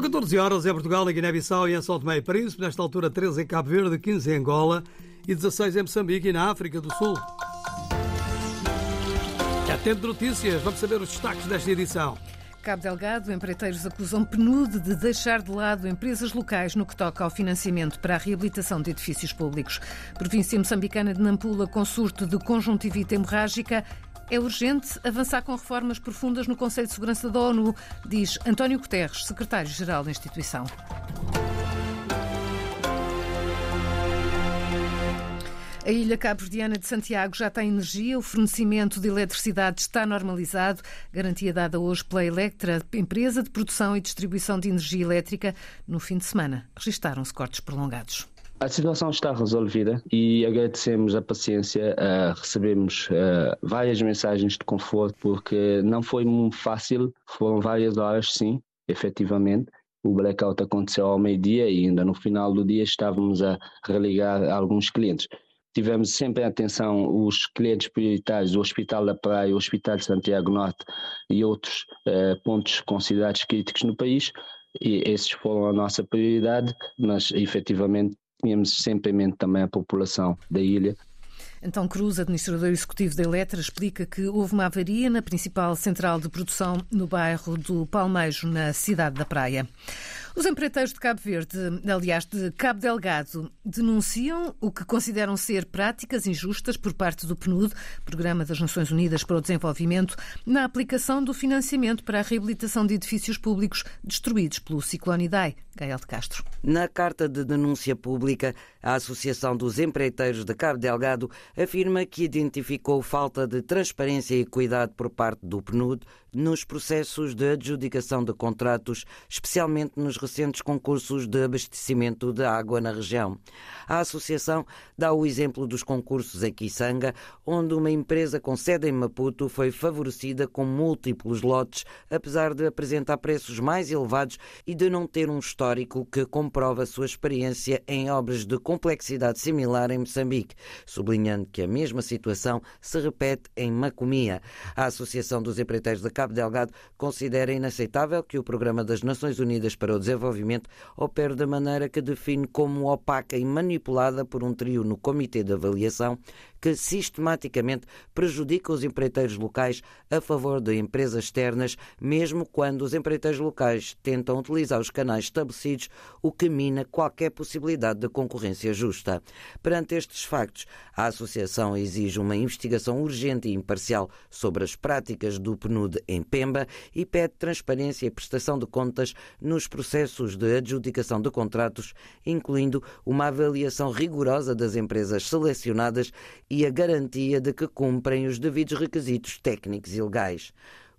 [0.00, 2.62] São 14 horas em Portugal, em Guiné-Bissau e em São Tomé e Príncipe.
[2.62, 4.82] Nesta altura, 13 em Cabo Verde, 15 em Angola
[5.28, 7.18] e 16 em Moçambique e na África do Sul.
[9.70, 12.16] Atento notícias, vamos saber os destaques desta edição.
[12.62, 17.30] Cabo Delgado, empreiteiros acusam PNUD de deixar de lado empresas locais no que toca ao
[17.30, 19.80] financiamento para a reabilitação de edifícios públicos.
[20.14, 23.84] Província moçambicana de Nampula com surto de conjuntivite hemorrágica.
[24.30, 27.74] É urgente avançar com reformas profundas no Conselho de Segurança da ONU,
[28.06, 30.64] diz António Guterres, secretário-geral da instituição.
[35.84, 40.80] A ilha cabo-verdiana de Santiago já tem energia, o fornecimento de eletricidade está normalizado,
[41.12, 45.56] garantia dada hoje pela Electra, empresa de produção e distribuição de energia elétrica.
[45.88, 48.28] No fim de semana, registaram-se cortes prolongados.
[48.60, 51.96] A situação está resolvida e agradecemos a paciência.
[51.98, 58.60] Uh, recebemos uh, várias mensagens de conforto porque não foi fácil, foram várias horas, sim,
[58.86, 59.70] efetivamente.
[60.02, 64.90] O blackout aconteceu ao meio-dia e ainda no final do dia estávamos a religar alguns
[64.90, 65.26] clientes
[65.72, 70.50] tivemos sempre em atenção os clientes prioritários, o Hospital da Praia, o Hospital de Santiago
[70.50, 70.84] Norte
[71.30, 74.32] e outros eh, pontos considerados críticos no país,
[74.80, 80.36] e esses foram a nossa prioridade, mas efetivamente tínhamos sempre em mente também a população
[80.50, 80.96] da ilha
[81.62, 86.28] então Cruz, administrador executivo da Eletra, explica que houve uma avaria na principal central de
[86.28, 89.68] produção no bairro do Palmejo, na cidade da Praia.
[90.34, 91.58] Os empreiteiros de Cabo Verde,
[91.92, 97.74] aliás, de Cabo Delgado, denunciam o que consideram ser práticas injustas por parte do PNUD,
[98.04, 102.94] Programa das Nações Unidas para o Desenvolvimento, na aplicação do financiamento para a reabilitação de
[102.94, 105.56] edifícios públicos destruídos pelo ciclone Idai.
[105.76, 106.44] Gael de Castro.
[106.62, 113.02] Na carta de denúncia pública, a Associação dos Empreiteiros de Cabo Delgado afirma que identificou
[113.02, 119.04] falta de transparência e cuidado por parte do PNUD nos processos de adjudicação de contratos,
[119.28, 123.38] especialmente nos recentes concursos de abastecimento de água na região.
[123.86, 124.64] A associação
[124.96, 127.14] dá o exemplo dos concursos em Kisanga,
[127.44, 133.18] onde uma empresa com sede em Maputo foi favorecida com múltiplos lotes, apesar de apresentar
[133.18, 138.46] preços mais elevados e de não ter um histórico que comprova sua experiência em obras
[138.46, 140.54] de complexidade similar em Moçambique,
[140.86, 144.40] sublinhando que a mesma situação se repete em Macomia.
[144.76, 149.74] A Associação dos Empreiteiros de Cabo Delgado considera inaceitável que o Programa das Nações Unidas
[149.74, 154.84] para o Desenvolvimento opere de maneira que define como opaca e manipulada por um trio
[154.84, 156.16] no Comitê de Avaliação
[156.60, 163.40] que sistematicamente prejudica os empreiteiros locais a favor de empresas externas, mesmo quando os empreiteiros
[163.40, 165.88] locais tentam utilizar os canais estabelecidos,
[166.22, 169.22] o que mina qualquer possibilidade de concorrência justa.
[169.62, 175.56] Perante estes factos, a Associação exige uma investigação urgente e imparcial sobre as práticas do
[175.56, 181.30] PNUD em Pemba e pede transparência e prestação de contas nos processos de adjudicação de
[181.30, 181.94] contratos,
[182.24, 186.12] incluindo uma avaliação rigorosa das empresas selecionadas
[186.48, 190.52] e a garantia de que cumprem os devidos requisitos técnicos e legais.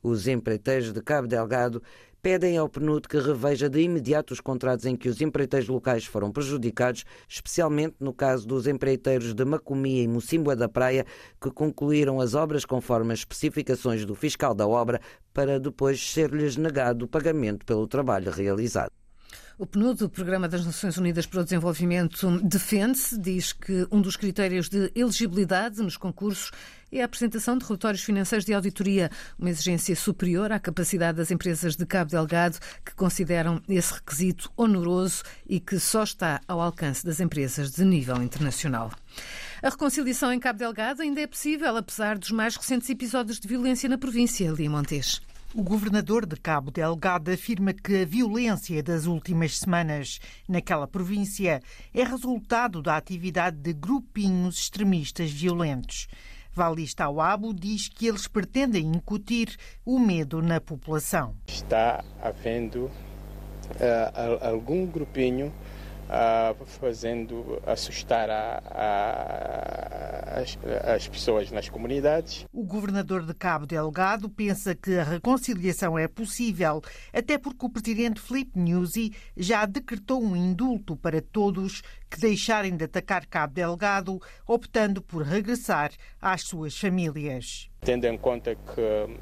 [0.03, 1.81] Os empreiteiros de Cabo Delgado
[2.21, 6.31] pedem ao PNUD que reveja de imediato os contratos em que os empreiteiros locais foram
[6.31, 11.05] prejudicados, especialmente no caso dos empreiteiros de Macomia e Mocimboa da Praia,
[11.41, 15.01] que concluíram as obras conforme as especificações do fiscal da obra,
[15.33, 19.00] para depois ser-lhes negado o pagamento pelo trabalho realizado.
[19.57, 24.15] O PNUD, o Programa das Nações Unidas para o Desenvolvimento, defende-se, diz que um dos
[24.15, 26.51] critérios de elegibilidade nos concursos
[26.91, 31.75] é a apresentação de relatórios financeiros de auditoria, uma exigência superior à capacidade das empresas
[31.75, 37.19] de Cabo Delgado, que consideram esse requisito onoroso e que só está ao alcance das
[37.19, 38.91] empresas de nível internacional.
[39.61, 43.87] A reconciliação em Cabo Delgado ainda é possível, apesar dos mais recentes episódios de violência
[43.87, 45.21] na província, Lia Montes.
[45.53, 50.17] O governador de Cabo Delgado afirma que a violência das últimas semanas
[50.47, 51.61] naquela província
[51.93, 56.07] é resultado da atividade de grupinhos extremistas violentos.
[56.53, 61.35] Valista Awabo diz que eles pretendem incutir o medo na população.
[61.47, 62.91] Está havendo uh,
[64.47, 65.51] algum grupinho
[66.09, 70.57] uh, fazendo assustar a, a, as,
[70.95, 72.45] as, pessoas nas comunidades.
[72.53, 76.81] O governador de Cabo Delgado pensa que a reconciliação é possível,
[77.13, 82.85] até porque o presidente Filipe Nyusi já decretou um indulto para todos que deixarem de
[82.85, 87.69] atacar Cabo Delgado, optando por regressar às suas famílias.
[87.81, 89.17] Tendo em conta que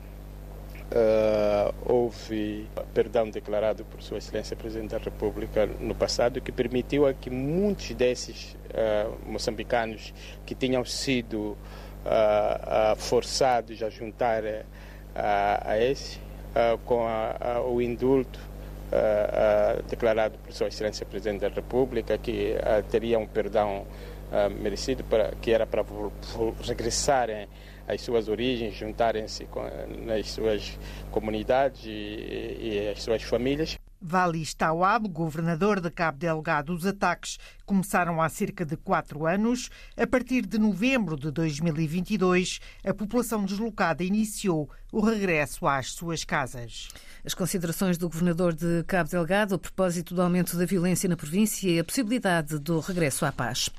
[0.89, 7.13] Uh, houve perdão declarado por Sua Excelência Presidente da República no passado que permitiu a
[7.13, 10.12] que muitos desses uh, moçambicanos
[10.47, 11.56] que tinham sido
[12.03, 14.41] uh, forçados a juntar
[15.13, 16.19] a esse,
[16.86, 18.39] com a, a, o indulto
[19.89, 22.56] declarado por Sua Excelência Presidente da República, que
[22.89, 23.85] teria um perdão
[24.59, 25.83] merecido, para, que era para
[26.63, 27.47] regressarem
[27.89, 29.47] às suas origens, juntarem-se
[30.06, 30.77] nas suas
[31.09, 33.77] comunidades e, e as suas famílias.
[34.01, 39.69] Valis Tawab, governador de Cabo Delgado, os ataques começaram há cerca de quatro anos.
[39.97, 46.87] A partir de novembro de 2022, a população deslocada iniciou o regresso às suas casas.
[47.23, 51.69] As considerações do governador de Cabo Delgado a propósito do aumento da violência na província
[51.69, 53.69] e a possibilidade do regresso à paz.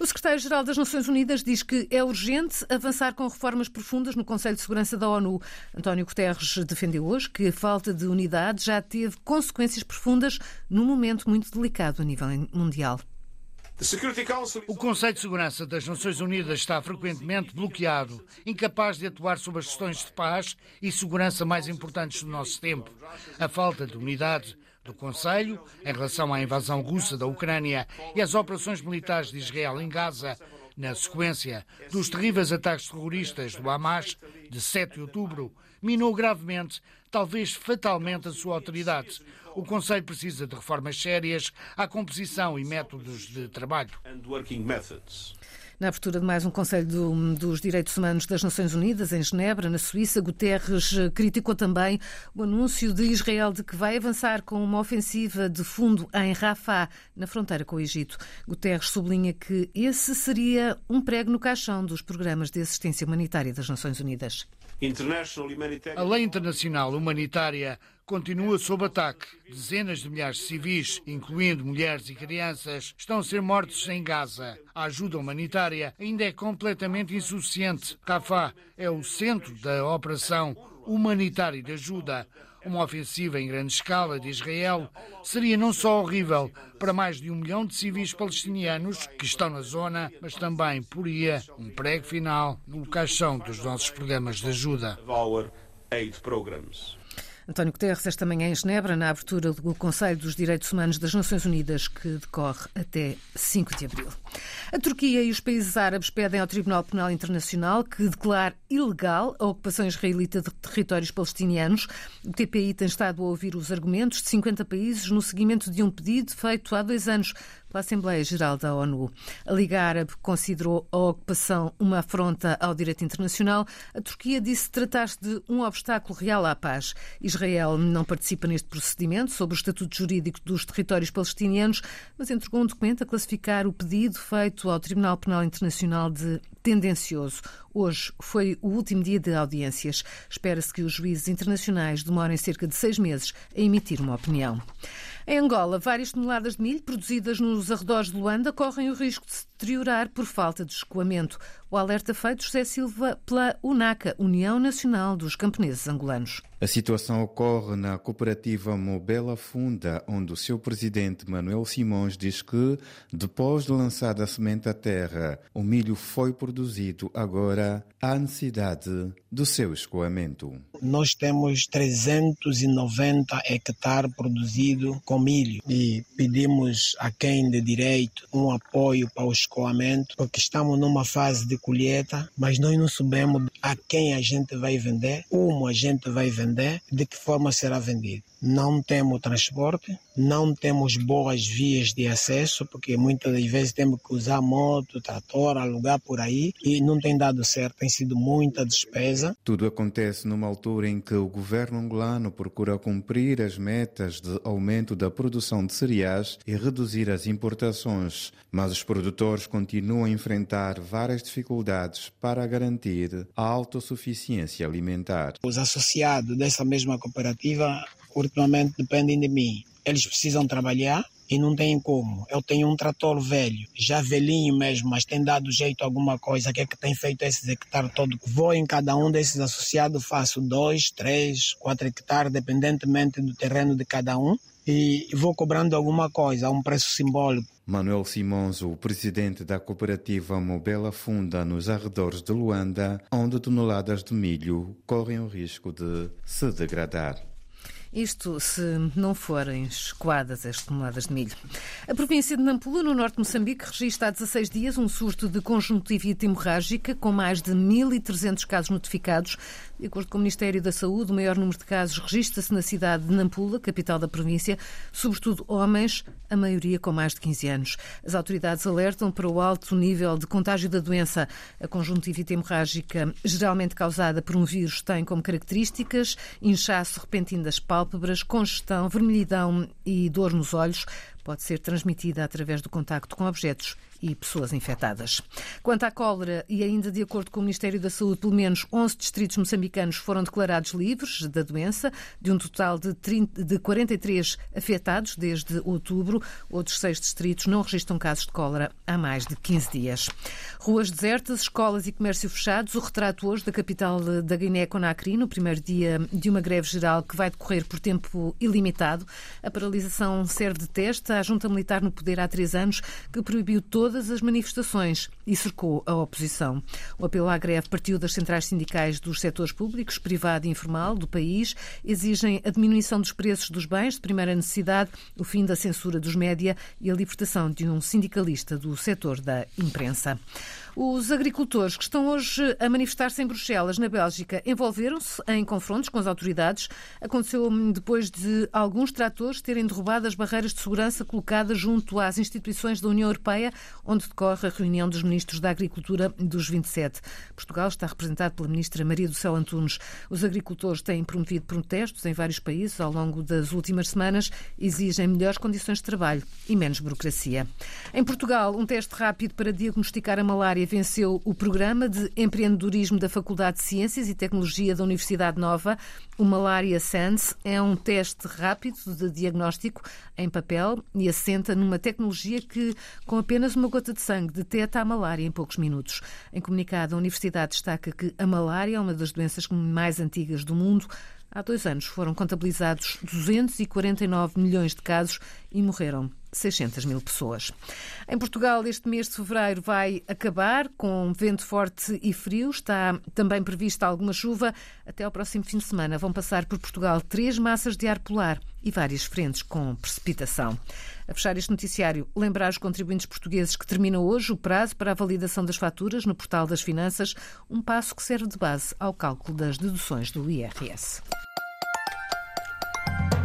[0.00, 4.54] O secretário-geral das Nações Unidas diz que é urgente avançar com reformas profundas no Conselho
[4.54, 5.42] de Segurança da ONU.
[5.76, 10.38] António Guterres defendeu hoje que a falta de unidade já teve consequências profundas
[10.68, 13.00] num momento muito delicado a nível mundial.
[14.66, 19.66] O Conselho de Segurança das Nações Unidas está frequentemente bloqueado, incapaz de atuar sobre as
[19.66, 22.90] questões de paz e segurança mais importantes do nosso tempo.
[23.38, 28.34] A falta de unidade do Conselho em relação à invasão russa da Ucrânia e às
[28.34, 30.38] operações militares de Israel em Gaza,
[30.74, 34.16] na sequência dos terríveis ataques terroristas do Hamas
[34.50, 35.54] de 7 de outubro,
[35.86, 39.20] minou gravemente, talvez fatalmente, a sua autoridade.
[39.54, 43.92] O Conselho precisa de reformas sérias à composição e métodos de trabalho.
[45.78, 49.68] Na abertura de mais um Conselho do, dos Direitos Humanos das Nações Unidas, em Genebra,
[49.68, 52.00] na Suíça, Guterres criticou também
[52.34, 56.88] o anúncio de Israel de que vai avançar com uma ofensiva de fundo em Rafah,
[57.14, 58.16] na fronteira com o Egito.
[58.48, 63.68] Guterres sublinha que esse seria um prego no caixão dos programas de assistência humanitária das
[63.68, 64.48] Nações Unidas.
[65.94, 69.26] A lei internacional humanitária continua sob ataque.
[69.48, 74.56] Dezenas de milhares de civis, incluindo mulheres e crianças, estão a ser mortos em Gaza.
[74.72, 77.98] A ajuda humanitária ainda é completamente insuficiente.
[78.06, 80.56] Rafah é o centro da operação
[80.86, 82.26] humanitária de ajuda.
[82.64, 84.88] Uma ofensiva em grande escala de Israel
[85.22, 89.62] seria não só horrível para mais de um milhão de civis palestinianos que estão na
[89.62, 94.98] zona, mas também poria um prego final no caixão dos nossos programas de ajuda.
[97.48, 101.44] António Guterres, esta manhã em Genebra, na abertura do Conselho dos Direitos Humanos das Nações
[101.44, 104.08] Unidas, que decorre até 5 de abril.
[104.72, 109.46] A Turquia e os países árabes pedem ao Tribunal Penal Internacional que declare ilegal a
[109.46, 111.86] ocupação israelita de territórios palestinianos.
[112.24, 115.90] O TPI tem estado a ouvir os argumentos de 50 países no seguimento de um
[115.90, 117.32] pedido feito há dois anos
[117.68, 119.10] pela Assembleia Geral da ONU.
[119.46, 123.66] A Liga Árabe considerou a ocupação uma afronta ao direito internacional.
[123.94, 126.94] A Turquia disse tratar-se de um obstáculo real à paz.
[127.20, 131.82] Israel não participa neste procedimento sobre o estatuto jurídico dos territórios palestinianos,
[132.16, 137.42] mas entregou um documento a classificar o pedido feito ao Tribunal Penal Internacional de tendencioso.
[137.72, 140.02] Hoje foi o último dia de audiências.
[140.28, 144.60] Espera-se que os juízes internacionais demorem cerca de seis meses a emitir uma opinião.
[145.28, 149.32] Em Angola, várias toneladas de milho produzidas nos arredores de Luanda correm o risco de
[149.32, 151.36] se deteriorar por falta de escoamento.
[151.68, 156.40] O alerta feito José Silva pela UNACA, União Nacional dos Camponeses Angolanos.
[156.58, 162.78] A situação ocorre na cooperativa Mobela Funda, onde o seu presidente Manuel Simões diz que,
[163.12, 168.90] depois de lançada a semente à terra, o milho foi produzido, agora há necessidade
[169.30, 170.50] do seu escoamento.
[170.80, 179.10] Nós temos 390 hectares produzidos com milho e pedimos a quem de direito um apoio
[179.14, 184.14] para o escoamento, porque estamos numa fase de colheita, mas nós não sabemos a quem
[184.14, 188.22] a gente vai vender, como a gente vai vender, de que forma será vendido.
[188.40, 194.14] Não temos transporte, não temos boas vias de acesso, porque muitas das vezes temos que
[194.14, 199.36] usar moto, trator, alugar por aí e não tem dado certo, tem sido muita despesa.
[199.44, 204.96] Tudo acontece numa altura em que o governo angolano procura cumprir as metas de aumento
[204.96, 211.22] da produção de cereais e reduzir as importações, mas os produtores continuam a enfrentar várias
[211.22, 215.34] dificuldades para garantir a autossuficiência alimentar.
[215.42, 219.64] Os associados dessa mesma cooperativa ultimamente dependem de mim.
[219.86, 222.26] Eles precisam trabalhar e não têm como.
[222.28, 226.52] Eu tenho um trator velho, já velhinho mesmo, mas tem dado jeito a alguma coisa.
[226.52, 228.18] que é que tem feito esses hectares todo?
[228.26, 233.84] Vou em cada um desses associados, faço dois, três, quatro hectares, dependentemente do terreno de
[233.84, 234.36] cada um.
[234.66, 237.46] E vou cobrando alguma coisa, a um preço simbólico.
[237.64, 244.12] Manuel Simões, o presidente da cooperativa Mobela Funda nos arredores de Luanda, onde toneladas de
[244.12, 247.35] milho correm o risco de se degradar.
[247.96, 248.60] Isto se
[248.94, 251.34] não forem escoadas as toneladas de milho.
[251.88, 255.40] A província de Nampula, no norte de Moçambique, registra há 16 dias um surto de
[255.40, 259.38] conjuntivite hemorrágica, com mais de 1.300 casos notificados.
[259.80, 263.06] De acordo com o Ministério da Saúde, o maior número de casos registra-se na cidade
[263.06, 264.58] de Nampula, capital da província,
[264.92, 267.76] sobretudo homens, a maioria com mais de 15 anos.
[268.04, 271.26] As autoridades alertam para o alto nível de contágio da doença.
[271.58, 277.85] A conjuntivite hemorrágica, geralmente causada por um vírus, tem como características inchaço repentino das pálpebras,
[277.86, 280.84] pálpebras, congestão, vermelhidão e dor nos olhos.
[281.22, 285.22] Pode ser transmitida através do contacto com objetos e pessoas infectadas.
[285.62, 288.96] Quanto à cólera, e ainda de acordo com o Ministério da Saúde, pelo menos 11
[288.96, 295.16] distritos moçambicanos foram declarados livres da doença, de um total de, 30, de 43 afetados
[295.16, 296.22] desde outubro.
[296.50, 300.08] Outros seis distritos não registram casos de cólera há mais de 15 dias.
[300.58, 302.74] Ruas desertas, escolas e comércio fechados.
[302.74, 307.16] O retrato hoje da capital da Guiné-Conakry, no primeiro dia de uma greve geral que
[307.16, 309.06] vai decorrer por tempo ilimitado.
[309.42, 312.80] A paralisação serve de teste à junta militar no poder há três anos,
[313.12, 316.62] que proibiu todo todas as manifestações e cercou a oposição.
[316.98, 321.08] O apelo à greve partiu das centrais sindicais dos setores públicos, privado e informal do
[321.08, 325.98] país, exigem a diminuição dos preços dos bens de primeira necessidade, o fim da censura
[325.98, 330.20] dos média e a libertação de um sindicalista do setor da imprensa.
[330.78, 335.98] Os agricultores que estão hoje a manifestar-se em Bruxelas, na Bélgica, envolveram-se em confrontos com
[335.98, 336.68] as autoridades.
[337.00, 342.78] Aconteceu depois de alguns tratores terem derrubado as barreiras de segurança colocadas junto às instituições
[342.78, 343.54] da União Europeia,
[343.86, 347.00] onde decorre a reunião dos ministros da Agricultura dos 27.
[347.34, 349.78] Portugal está representado pela ministra Maria do Céu Antunes.
[350.10, 355.38] Os agricultores têm promovido protestos em vários países ao longo das últimas semanas, exigem melhores
[355.38, 357.46] condições de trabalho e menos burocracia.
[357.94, 363.08] Em Portugal, um teste rápido para diagnosticar a malária venceu o programa de empreendedorismo da
[363.08, 365.78] Faculdade de Ciências e Tecnologia da Universidade Nova.
[366.18, 369.82] O Malaria Sense é um teste rápido de diagnóstico
[370.18, 372.74] em papel e assenta numa tecnologia que,
[373.06, 376.02] com apenas uma gota de sangue, detecta a malária em poucos minutos.
[376.32, 380.54] Em comunicado, a Universidade destaca que a malária é uma das doenças mais antigas do
[380.54, 380.86] mundo.
[381.30, 385.18] Há dois anos foram contabilizados 249 milhões de casos
[385.50, 387.52] e morreram 600 mil pessoas.
[388.08, 392.50] Em Portugal, este mês de fevereiro vai acabar com vento forte e frio.
[392.50, 394.54] Está também prevista alguma chuva.
[394.86, 398.40] Até ao próximo fim de semana vão passar por Portugal três massas de ar polar
[398.62, 400.58] e várias frentes com precipitação.
[401.08, 404.94] A fechar este noticiário, lembrar os contribuintes portugueses que termina hoje o prazo para a
[404.94, 407.14] validação das faturas no Portal das Finanças,
[407.48, 411.00] um passo que serve de base ao cálculo das deduções do IRS.